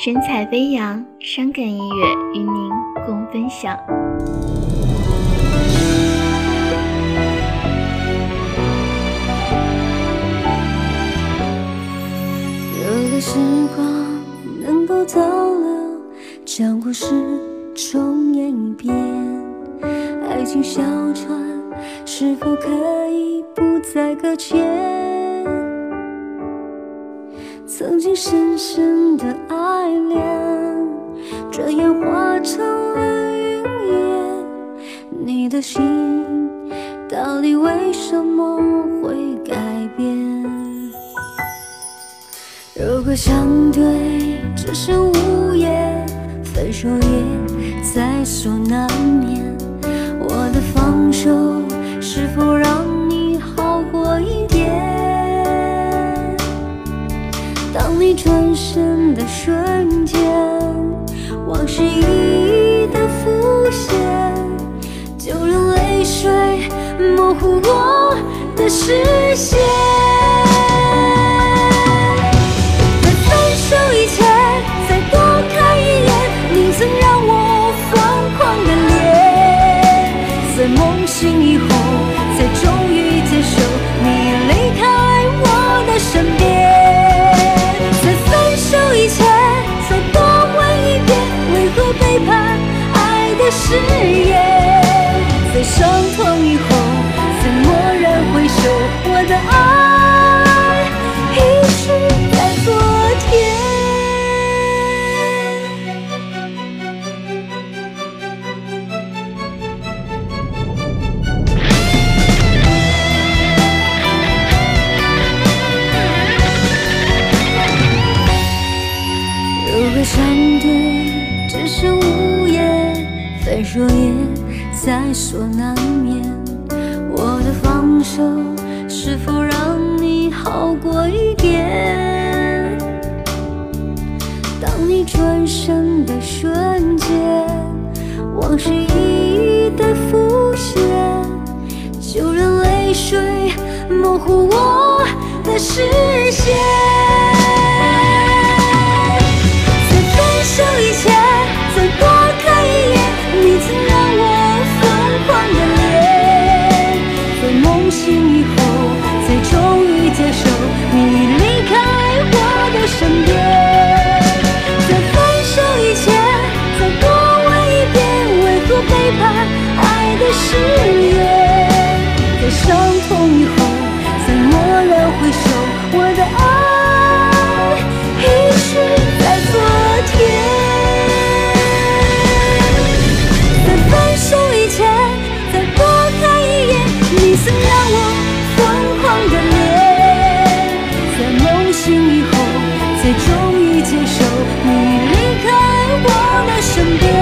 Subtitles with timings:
[0.00, 2.70] 神采飞扬，伤感音乐与您
[3.04, 3.76] 共分享。
[12.80, 13.40] 有个时
[13.74, 13.84] 光
[14.60, 16.00] 能够倒流，
[16.44, 17.12] 将故事
[17.74, 18.94] 重演一遍。
[20.30, 20.80] 爱情小
[21.12, 21.36] 船
[22.06, 25.07] 是否可以不再搁浅？
[27.68, 30.24] 曾经深深的爱恋，
[31.52, 34.46] 转眼化成了云烟。
[35.10, 36.48] 你的心
[37.10, 38.56] 到底为什么
[39.02, 39.54] 会改
[39.98, 40.08] 变？
[42.74, 46.06] 如果相对只剩无言，
[46.42, 48.90] 分手也在所难
[49.20, 49.37] 免。
[58.08, 60.18] 你转身的瞬间，
[61.46, 64.00] 往事一一的浮现，
[65.18, 66.30] 就让泪水
[67.18, 68.16] 模糊我
[68.56, 69.04] 的视
[69.36, 69.58] 线。
[73.02, 74.24] 在分手以前，
[74.88, 75.20] 再多
[75.52, 76.10] 看一眼
[76.54, 77.30] 你曾让我
[77.90, 77.92] 疯
[78.38, 81.66] 狂的脸，在梦醒以后，
[93.68, 94.40] 誓言？
[95.52, 96.64] 在伤痛以后，
[97.42, 97.68] 曾蓦
[98.00, 98.62] 然回首，
[99.04, 99.67] 我的爱
[123.58, 124.12] 分手也
[124.72, 126.22] 在所难免。
[127.10, 128.22] 我的放手
[128.88, 132.78] 是否让你好过一点？
[134.60, 137.08] 当你转身的瞬间，
[138.36, 140.80] 往事一一的浮现，
[142.00, 143.18] 就让泪水
[143.90, 145.04] 模糊我
[145.42, 145.82] 的视
[146.30, 147.37] 线。
[160.18, 160.50] 接受
[160.92, 161.37] 你。
[193.90, 194.22] 接受
[194.64, 194.70] 你
[195.08, 195.48] 离开
[196.04, 197.17] 我的身边。